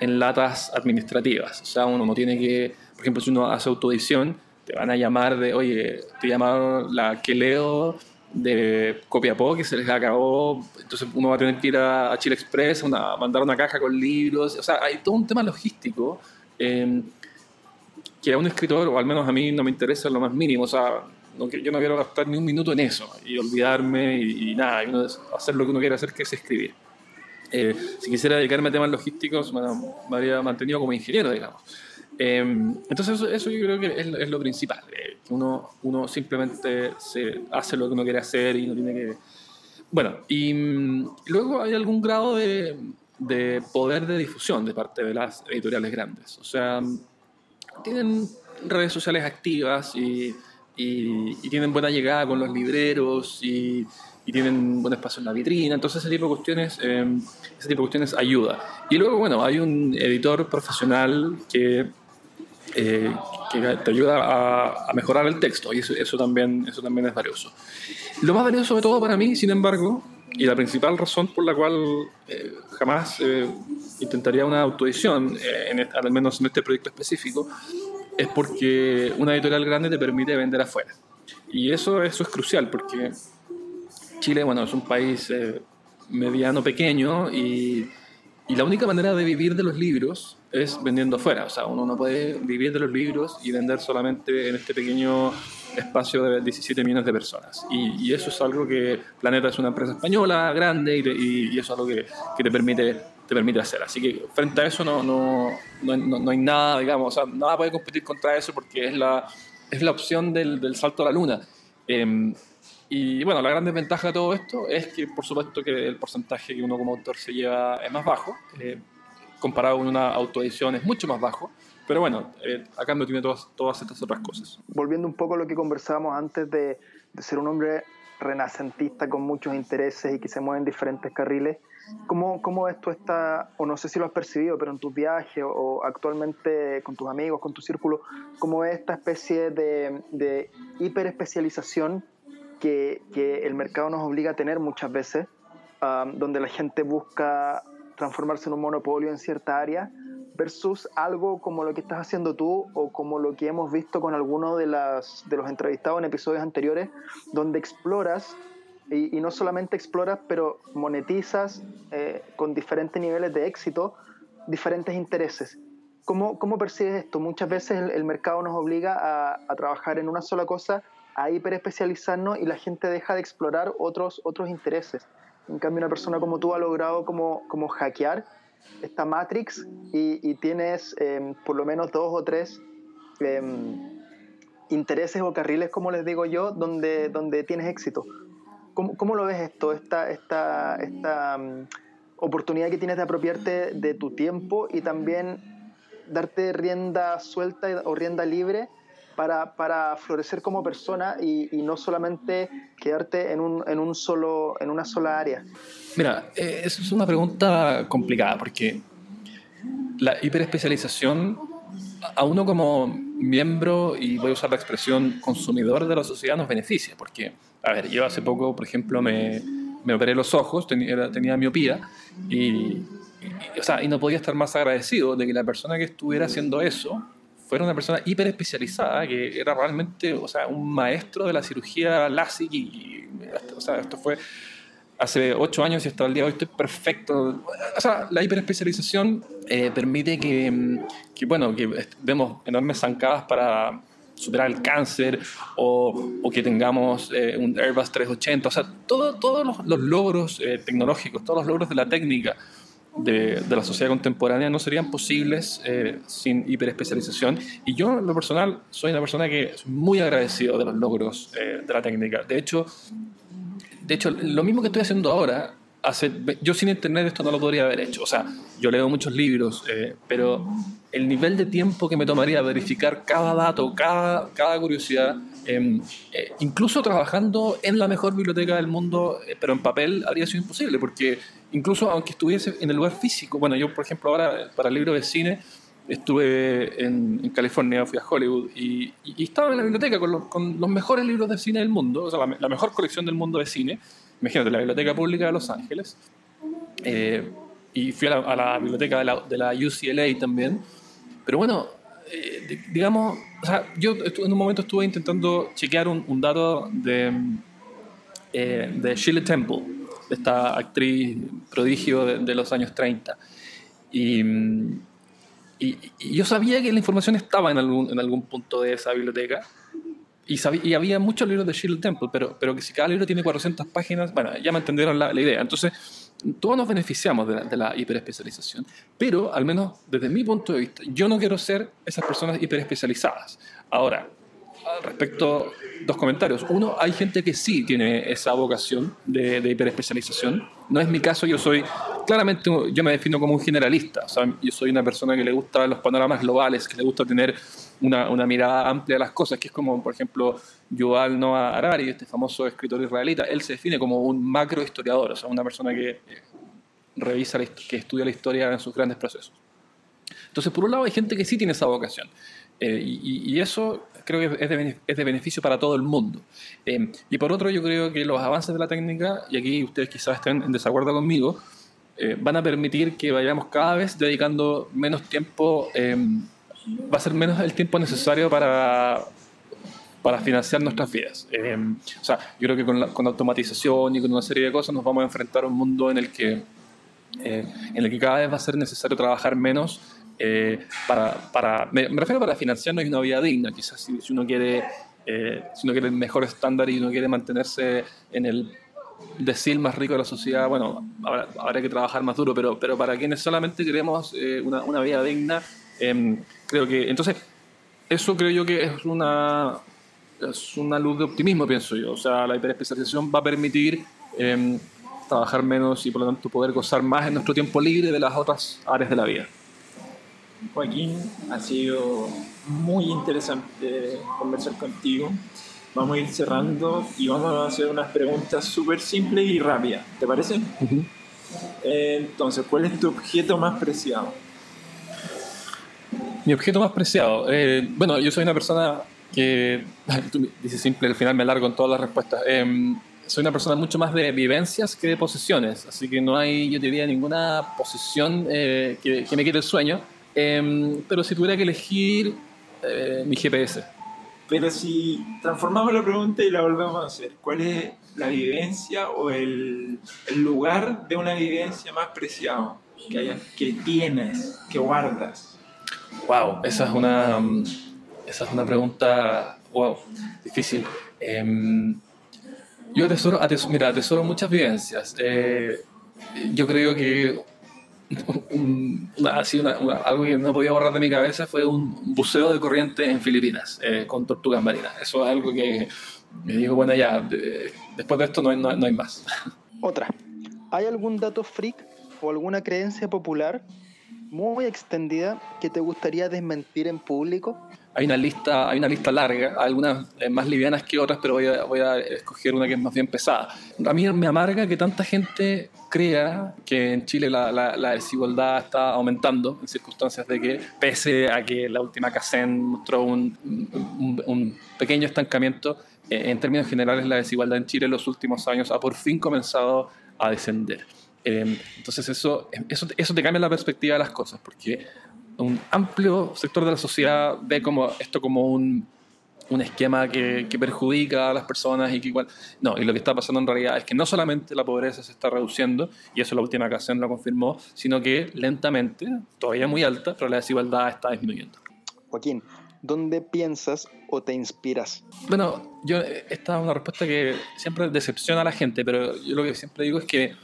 [0.00, 1.62] en, latas administrativas.
[1.62, 4.96] O sea, uno no tiene que, por ejemplo, si uno hace autoedición, te van a
[4.96, 7.96] llamar de, oye, te llamaron la que leo
[8.32, 12.34] de Copiapó que se les acabó, entonces uno va a tener que ir a, Chile
[12.34, 16.20] Express, a mandar una caja con libros, o sea, hay todo un tema logístico
[16.58, 17.02] em,
[18.22, 20.64] que a un escritor, o al menos a mí, no me interesa lo más mínimo,
[20.64, 21.02] o sea,
[21.38, 24.82] yo no quiero gastar ni un minuto en eso y olvidarme y, nada,
[25.36, 26.74] hacer lo que uno quiere hacer, que es escribir.
[27.52, 31.62] Eh, si quisiera dedicarme a temas logísticos, me habría mantenido como ingeniero, digamos.
[32.18, 37.76] Em, entonces eso, yo creo que es, lo principal, eh, uno, uno simplemente se hace
[37.76, 39.16] lo que uno quiere hacer y no tiene que...
[39.90, 42.76] Bueno, y, mm, luego hay algún grado de,
[43.18, 46.38] de, poder de difusión de parte de las editoriales grandes.
[46.38, 46.82] O sea,
[47.84, 48.28] tienen
[48.66, 50.34] redes sociales activas y,
[50.76, 53.86] y, tienen buena llegada con los libreros y,
[54.24, 55.74] y, tienen buen espacio en la vitrina.
[55.74, 57.18] Entonces ese tipo de cuestiones, em,
[57.58, 58.58] ese tipo de cuestiones ayuda.
[58.90, 61.86] Y luego, bueno, hay un editor profesional que
[62.78, 63.10] eh,
[63.50, 67.50] que te ayuda a, mejorar el texto y eso, eso, también, eso también es valioso.
[68.20, 71.54] Lo más valioso de todo para mí, sin embargo, y la principal razón por la
[71.54, 71.72] cual
[72.28, 73.48] eh, jamás eh,
[74.00, 75.38] intentaría una autoedición,
[75.70, 77.48] en al menos en este proyecto específico,
[78.18, 80.92] es porque una editorial grande te permite vender afuera.
[81.50, 83.10] Y eso, eso es crucial porque
[84.20, 85.32] Chile, bueno, es un país
[86.10, 87.90] mediano, pequeño y,
[88.48, 91.44] y la única manera de vivir de los libros es vendiendo fuera.
[91.44, 95.32] O sea, uno no puede vivir de los libros y vender solamente en este pequeño
[95.76, 97.66] espacio de 17 millones de personas.
[97.70, 101.78] Y, eso es algo que Planeta es una empresa española grande y, y eso es
[101.78, 102.94] algo que, que, te, permite,
[103.26, 103.82] te permite hacer.
[103.82, 105.50] Así que frente a eso no, no,
[105.82, 109.26] no, no hay nada, digamos, o sea, nada puede competir contra eso porque es la,
[109.70, 111.40] es la opción del, del salto a la luna.
[111.86, 112.34] Em,
[112.88, 116.54] y bueno, la gran desventaja de todo esto es que, por supuesto, que el porcentaje
[116.54, 118.78] que uno como autor se lleva es más bajo, eh,
[119.46, 121.52] comparado con una autoedición es mucho más bajo,
[121.86, 124.58] pero bueno, eh, a cambio tiene todas, todas estas otras cosas.
[124.66, 126.80] Volviendo un poco a lo que conversábamos antes de,
[127.12, 127.84] de ser un hombre
[128.18, 131.58] renacentista con muchos intereses y que se mueve en diferentes carriles,
[132.08, 135.44] ¿cómo, cómo esto está, o no sé si lo has percibido, pero en tus viajes
[135.46, 138.00] o, actualmente con tus amigos, con tu círculo,
[138.40, 142.04] cómo es esta especie de, de hiperespecialización
[142.58, 145.28] que, que, el mercado nos obliga a tener muchas veces,
[145.82, 147.62] um, donde la gente busca
[147.96, 149.90] transformarse en un monopolio en cierta área,
[150.36, 154.14] versus algo como lo que estás haciendo tú o como lo que hemos visto con
[154.14, 156.88] algunos de, de los entrevistados en episodios anteriores,
[157.32, 158.36] donde exploras
[158.90, 163.94] y, no solamente exploras, pero monetizas eh, con diferentes niveles de éxito
[164.46, 165.58] diferentes intereses.
[166.04, 167.18] ¿Cómo, cómo percibes esto?
[167.18, 170.84] Muchas veces el, mercado nos obliga a, a, trabajar en una sola cosa,
[171.16, 175.04] a hiperespecializarnos y la gente deja de explorar otros, otros intereses.
[175.48, 178.24] En cambio, una persona como tú ha logrado como, como hackear
[178.82, 182.60] esta Matrix y, y tienes eh, por lo menos dos o tres
[183.20, 183.40] eh,
[184.70, 188.04] intereses o carriles, como les digo yo, donde, donde tienes éxito.
[188.74, 191.66] ¿Cómo, cómo lo ves esto, esta, esta, esta um,
[192.16, 195.38] oportunidad que tienes de apropiarte de tu tiempo y también
[196.08, 198.68] darte rienda suelta o rienda libre
[199.16, 202.48] para, para florecer como persona y, y, no solamente
[202.78, 205.44] quedarte en, un, en, un solo, en una sola área?
[205.96, 208.80] Mira, eh, es una pregunta complicada porque
[209.98, 211.38] la hiperespecialización
[212.14, 216.48] a uno como miembro, y voy a usar la expresión consumidor de la sociedad, nos
[216.48, 219.42] beneficia, porque, a ver, yo hace poco, por ejemplo, me,
[219.84, 221.80] me operé los ojos, tenía, tenía miopía,
[222.28, 222.82] y,
[223.58, 226.60] o sea, y no podía estar más agradecido de que la persona que estuviera haciendo
[226.60, 227.04] eso
[227.46, 232.08] fuera una persona hiper especializada, que era realmente, o sea, un maestro de la cirugía
[232.08, 233.08] LASIK, y,
[233.56, 234.18] o sea, esto fue
[234.98, 237.44] hace ocho años y hasta el día hoy estoy perfecto.
[237.76, 240.80] O sea, la hiperespecialización eh, permite que,
[241.14, 243.80] que, bueno, que demos enormes zancadas para
[244.14, 245.20] superar el cáncer
[245.56, 248.48] o, que tengamos eh, un Airbus 380.
[248.48, 252.36] O sea, todo, todos los, los logros eh, tecnológicos, todos los logros de la técnica
[252.98, 257.38] de, la sociedad contemporánea no serían posibles eh, sin hiperespecialización.
[257.64, 261.32] Y yo, en lo personal, soy una persona que es muy agradecido de los logros
[261.32, 262.22] de la técnica.
[262.22, 262.66] De hecho,
[263.86, 266.10] de hecho, lo mismo que estoy haciendo ahora, hace,
[266.42, 268.02] yo sin internet esto no lo podría haber hecho.
[268.02, 268.26] O sea,
[268.60, 270.44] yo leo muchos libros, eh, pero
[270.90, 275.80] el nivel de tiempo que me tomaría verificar cada dato, cada, cada curiosidad, eh,
[276.12, 280.42] eh, incluso trabajando en la mejor biblioteca del mundo, eh, pero en papel, habría sido
[280.42, 281.18] imposible, porque
[281.52, 284.92] incluso aunque estuviese en el lugar físico, bueno, yo por ejemplo ahora para el libro
[284.92, 285.40] de cine,
[285.88, 290.10] estuve en, en, California, fui a Hollywood y, y, y estaba en la biblioteca con
[290.10, 293.06] los, con los, mejores libros de cine del mundo, o sea, la, la, mejor colección
[293.06, 293.78] del mundo de cine.
[294.20, 295.96] Imagínate, la Biblioteca Pública de Los Ángeles.
[296.82, 297.30] Eh,
[297.74, 300.60] y fui a la, a la biblioteca de la, de la, UCLA también.
[301.24, 301.66] Pero bueno,
[302.10, 307.12] eh, digamos, o sea, yo en un momento estuve intentando chequear un, un dato de,
[308.32, 309.62] eh, de Shirley Temple,
[310.10, 311.18] esta actriz
[311.50, 313.16] prodigio de, de los años 30.
[313.92, 314.22] Y
[315.58, 318.92] y, y, yo sabía que la información estaba en algún, en algún punto de esa
[318.92, 319.40] biblioteca.
[320.26, 323.06] Y, sabía, y había muchos libros de Shirley Temple, pero, pero que si cada libro
[323.06, 325.40] tiene 400 páginas, bueno, ya me entendieron la, la idea.
[325.40, 325.72] Entonces,
[326.40, 328.66] todos nos beneficiamos de la, de la hiperespecialización,
[328.98, 333.38] pero al menos desde mi punto de vista, yo no quiero ser esas personas hiperespecializadas.
[333.70, 334.08] Ahora,
[334.82, 335.52] respecto
[335.84, 336.44] dos comentarios.
[336.48, 340.48] Uno, hay gente que sí tiene esa vocación de, de hiperespecialización.
[340.68, 341.64] No es mi caso, yo soy,
[342.06, 344.04] claramente, yo me defino como un generalista.
[344.04, 347.04] O sea, yo soy una persona que le gusta los panoramas globales, que le gusta
[347.04, 347.34] tener
[347.80, 351.90] una, una mirada amplia a las cosas, que es como, por ejemplo, Yuval Noah Harari,
[351.90, 353.24] este famoso escritor israelita.
[353.24, 356.00] Él se define como un macro historiador, o sea, una persona que eh,
[356.96, 359.32] revisa, que estudia la historia en sus grandes procesos.
[360.28, 362.08] Entonces, por un lado, hay gente que sí tiene esa vocación.
[362.58, 366.20] Eh, y, y, eso creo que es de, es de, beneficio para todo el mundo.
[366.64, 369.90] Eh, y por otro, yo creo que los avances de la técnica, y aquí ustedes
[369.90, 371.38] quizás estén en desacuerdo conmigo,
[371.98, 375.96] eh, van a permitir que vayamos cada vez dedicando menos tiempo, eh,
[376.92, 379.04] va a ser menos el tiempo necesario para,
[380.02, 381.28] para financiar nuestras vidas.
[382.00, 384.74] o sea, yo creo que con la, con automatización y con una serie de cosas
[384.74, 386.42] nos vamos a enfrentar a un mundo en el que,
[387.18, 389.80] en el que cada vez va a ser necesario trabajar menos
[390.18, 394.64] eh, para, me, refiero para financiarnos una vida digna, quizás si, uno quiere,
[395.04, 398.52] eh, si uno quiere mejor estándar y uno quiere mantenerse en el
[399.18, 400.88] decir más rico de la sociedad, bueno,
[401.38, 405.02] habrá, que trabajar más duro, pero, pero para quienes solamente queremos eh, una, una, vida
[405.02, 405.42] digna,
[405.78, 407.16] em, creo que, entonces,
[407.88, 409.58] eso creo yo que es una,
[410.20, 411.92] es una luz de optimismo, pienso yo.
[411.92, 413.84] O sea, la hiperespecialización va a permitir
[414.18, 414.58] em,
[415.08, 418.16] trabajar menos y por lo tanto poder gozar más en nuestro tiempo libre de las
[418.16, 419.26] otras áreas de la vida.
[420.54, 420.98] Joaquín,
[421.30, 422.08] ha sido
[422.48, 425.10] muy interesante conversar contigo.
[425.74, 429.84] Vamos a ir cerrando y vamos a hacer unas preguntas súper simples y rápidas.
[430.00, 430.40] ¿Te parece?
[431.62, 434.12] Entonces, ¿cuál es tu objeto más preciado?
[436.24, 437.26] Mi objeto más preciado.
[437.30, 438.80] Eh, bueno, yo soy una persona
[439.12, 439.64] que,
[440.12, 442.22] tú dices simple, al final me alargo en todas las respuestas.
[442.26, 446.50] Em, soy una persona mucho más de vivencias que de posesiones, así que no hay,
[446.50, 449.80] yo diría, ninguna posesión eh, que, que, me quite el sueño.
[450.18, 452.14] Em, pero si tuviera que elegir,
[452.62, 453.62] eh, mi GPS.
[454.28, 459.10] Pero si transformamos la pregunta y la volvemos a hacer, ¿cuál es la vivencia o
[459.10, 462.58] el, el lugar de una vivencia más preciado
[462.90, 465.38] que, haya, que tienes, que guardas?
[466.08, 467.44] Wow, esa es una, mm,
[468.06, 469.76] esa es una pregunta, wow,
[470.24, 470.64] difícil.
[470.98, 471.78] Em,
[472.74, 474.96] yo atesoro, atesoro, mira, atesoro muchas vivencias.
[474.98, 475.60] Eh,
[476.32, 477.20] yo creo que
[479.12, 483.00] así algo que no podía borrar de mi cabeza fue un buceo de corriente en
[483.00, 484.72] Filipinas eh, con tortugas marinas.
[484.80, 485.68] Eso es algo que
[486.24, 487.00] me digo, bueno, ya,
[487.76, 489.04] después de esto no hay, no, hay más.
[489.60, 489.88] Otra,
[490.50, 491.56] ¿hay algún dato freak
[492.00, 493.42] o alguna creencia popular
[494.10, 497.36] muy extendida que te gustaría desmentir en público?
[497.76, 501.26] Hay una lista, hay una lista larga, algunas eh, más livianas que otras, pero voy
[501.26, 503.28] a, voy a escoger una que es más bien pesada.
[503.66, 508.70] A mí me amarga que tanta gente crea que en Chile la, la, desigualdad está
[508.70, 513.14] aumentando en circunstancias de que, pese a que la última CACEN mostró un,
[514.06, 515.58] un, pequeño estancamiento,
[515.90, 518.98] eh, en términos generales la desigualdad en Chile en los últimos años ha por fin
[518.98, 520.64] comenzado a descender.
[521.04, 524.66] Eh, entonces eso, eso, eso te cambia la perspectiva de las cosas, porque
[525.18, 528.66] un amplio sector de la sociedad ve como esto como un,
[529.30, 532.06] un esquema que, que, perjudica a las personas y que igual...
[532.40, 534.92] No, y lo que está pasando en realidad es que no solamente la pobreza se
[534.92, 538.86] está reduciendo, y eso la última ocasión lo confirmó, sino que lentamente,
[539.18, 541.38] todavía muy alta, pero la desigualdad está disminuyendo.
[541.88, 542.22] Joaquín,
[542.62, 544.84] ¿dónde piensas o te inspiras?
[545.08, 549.22] Bueno, yo, esta es una respuesta que siempre decepciona a la gente, pero yo lo
[549.22, 550.14] que siempre digo es que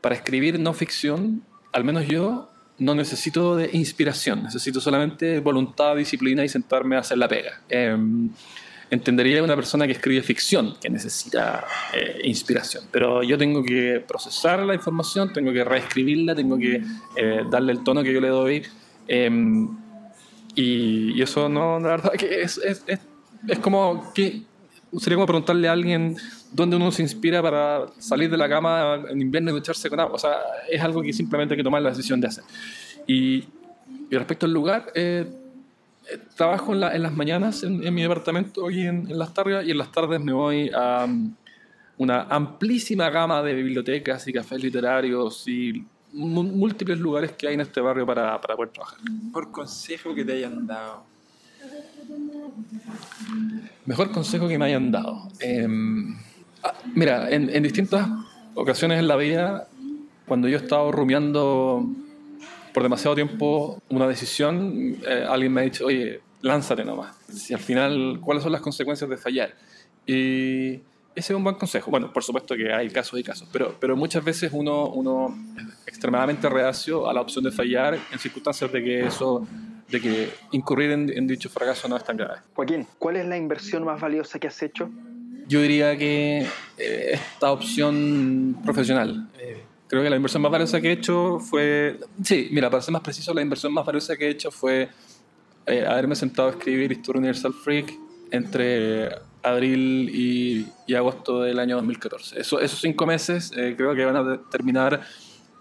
[0.00, 2.49] para escribir no ficción, al menos yo
[2.80, 7.60] no necesito de inspiración, necesito solamente voluntad, disciplina y sentarme a hacer la pega.
[7.68, 7.96] Eh,
[8.90, 11.64] entendería una persona que escribe ficción, que necesita
[11.94, 16.82] eh, inspiración, pero yo tengo que procesar la información, tengo que reescribirla, tengo que
[17.16, 18.62] eh, darle el tono que yo le doy.
[19.06, 19.68] Em,
[20.54, 22.98] y, eso no, la verdad que es, es, es,
[23.46, 24.42] es como que
[24.98, 26.16] sería como preguntarle a alguien
[26.52, 30.14] dónde uno se inspira para salir de la cama en invierno y ducharse con agua.
[30.14, 30.36] O sea,
[30.68, 32.44] es algo que simplemente hay que tomar la decisión de hacer.
[33.06, 33.44] Y,
[34.10, 35.26] respecto al lugar, eh,
[36.10, 39.78] eh, trabajo en, en, las mañanas en, mi departamento y en, las tardes, y en
[39.78, 41.34] las tardes me voy a um,
[41.98, 47.80] una amplísima gama de bibliotecas y cafés literarios y múltiples lugares que hay en este
[47.80, 48.98] barrio para, para poder trabajar.
[49.32, 51.04] Por consejo que te hayan dado
[53.86, 55.28] Mejor consejo que me hayan dado.
[55.42, 55.66] Ah,
[56.94, 58.08] mira, en, distintas
[58.54, 59.68] ocasiones en la vida,
[60.26, 61.86] cuando yo he estado rumiando
[62.72, 67.16] por demasiado tiempo una decisión, eh, alguien me ha dicho, oye, lánzate nomás.
[67.28, 69.54] Si al final, ¿cuáles son las consecuencias de fallar?
[70.06, 70.74] Y
[71.14, 71.90] ese es un buen consejo.
[71.90, 75.88] Bueno, por supuesto que hay casos y casos, pero, pero muchas veces uno, uno es
[75.88, 79.46] extremadamente reacio a la opción de fallar en circunstancias de que eso
[79.90, 82.40] de que incurrir en, dicho fracaso no es tan grave.
[82.54, 84.88] Joaquín, ¿cuál es la inversión más valiosa que has hecho?
[85.50, 86.46] Yo diría que
[86.78, 89.28] eh, esta opción profesional.
[89.36, 92.92] Eh, creo que la inversión más valiosa que he hecho fue, sí, mira, para ser
[92.92, 94.88] más preciso, la inversión más valiosa que he hecho fue
[95.66, 97.92] eh, haberme sentado a escribir Historia Universal Freak
[98.30, 99.08] entre
[99.42, 102.40] abril y, agosto del año 2014.
[102.40, 105.00] Eso, esos cinco meses creo que van a terminar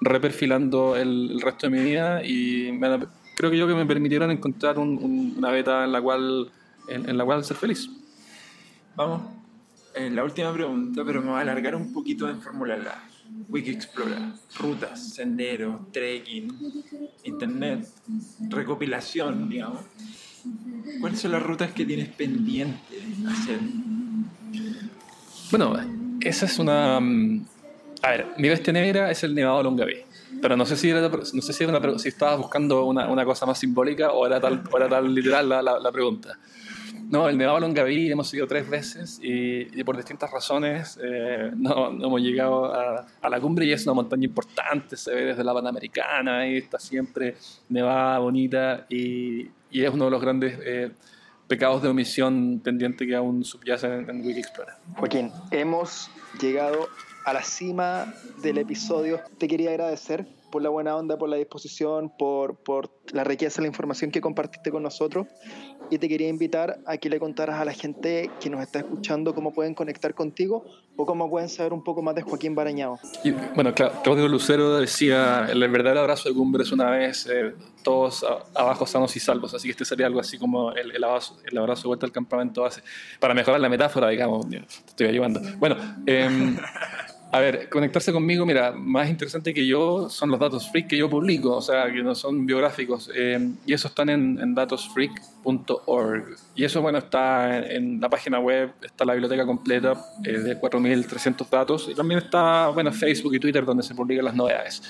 [0.01, 3.73] reperfilando el, el, resto de mi vida y me van a creo que yo que
[3.73, 6.51] me permitieron encontrar una beta en la cual
[6.89, 7.89] en, la cual ser feliz.
[8.95, 9.38] Vamos,
[9.95, 13.03] eh, la última pregunta, pero me va a alargar un poquito en formularla.
[13.47, 14.19] Wiki Explorer,
[14.57, 16.51] rutas, senderos, trekking,
[17.23, 17.87] internet,
[18.49, 19.81] recopilación, digamos.
[20.99, 23.59] ¿Cuáles son las rutas que tienes pendiente hacer?
[25.51, 25.75] Bueno,
[26.21, 26.99] esa es una...
[26.99, 27.45] Mm,
[28.01, 29.97] a ver, mi bestia negra es el Nevado Longaví.
[30.41, 33.25] pero no sé si era, no sé si, era una, si estabas buscando una, una,
[33.25, 36.37] cosa más simbólica o era tal, era tal literal la, la pregunta.
[37.19, 42.05] No, el Nevado Longaví hemos ido tres veces y, por distintas razones eh, no, no,
[42.05, 46.47] hemos llegado a, la cumbre y es una montaña importante, se ve desde la Panamericana
[46.47, 47.35] y está siempre
[47.69, 50.91] nevada, bonita y, y es uno de los grandes eh,
[51.47, 54.43] pecados de omisión pendiente que aún subyace en, en Wiki
[54.97, 56.89] Joaquín, hemos llegado
[57.25, 59.19] a la cima del episodio.
[59.37, 63.63] Te quería agradecer por la buena onda, por la disposición, por, por la riqueza de
[63.63, 65.27] la información que compartiste con nosotros.
[65.91, 69.33] Y te quería invitar a que le contaras a la gente que nos está escuchando
[69.33, 72.99] cómo pueden conectar contigo o cómo pueden saber un poco más de Joaquín Barañao.
[73.23, 78.25] Y, bueno, Claudio Lucero decía, el verdadero abrazo de cumbre es una vez eh, todos
[78.53, 81.57] abajo sanos y salvos, así que este sería algo así como el, el, abrazo, el
[81.57, 82.83] abrazo de vuelta al campamento base,
[83.19, 85.39] para mejorar la metáfora, digamos, te estoy ayudando.
[85.57, 86.29] Bueno, eh,
[87.31, 91.07] a ver, conectarse conmigo, mira, más interesante que yo son los datos freak que yo
[91.09, 96.37] publico, o sea, que no son biográficos, eh, y eso están en, datosfreak.org.
[96.55, 99.93] Y eso, bueno, está en, la página web, está la biblioteca completa
[100.25, 104.35] eh, de 4.300 datos, y también está, bueno, Facebook y Twitter donde se publican las
[104.35, 104.81] novedades.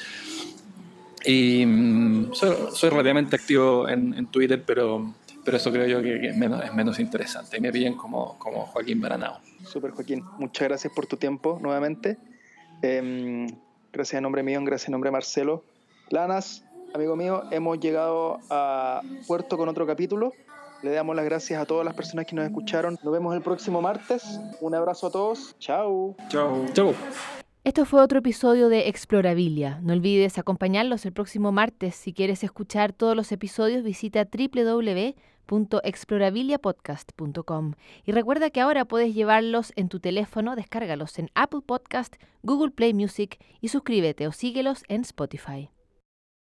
[1.26, 5.14] Y mm, soy, soy, relativamente activo en, Twitter, pero,
[5.50, 7.60] pero eso creo yo que, que es, menos, es menos interesante.
[7.60, 9.40] Me pillan como, como Joaquín Baranao.
[9.66, 12.20] Super Joaquín, muchas gracias por tu tiempo nuevamente.
[12.84, 13.48] Eh,
[13.92, 15.64] gracias en nombre mío, gracias en nombre de Marcelo.
[16.12, 20.34] Lanas, amigo mío, hemos llegado a puerto con otro capítulo.
[20.84, 23.00] Le damos las gracias a todas las personas que nos escucharon.
[23.02, 24.40] Nos vemos el próximo martes.
[24.62, 25.56] Un abrazo a todos.
[25.58, 26.16] Chao.
[26.28, 26.68] Chao.
[26.74, 26.94] Chao.
[27.64, 29.80] Esto fue otro episodio de Explorabilia.
[29.82, 31.96] No olvides acompañarlos el próximo martes.
[31.96, 34.26] Si quieres escuchar todos los episodios, visita
[35.50, 37.74] www.explorabiliapodcast.com.
[38.06, 42.94] Y recuerda que ahora puedes llevarlos en tu teléfono, descárgalos en Apple Podcast, Google Play
[42.94, 45.70] Music y suscríbete o síguelos en Spotify.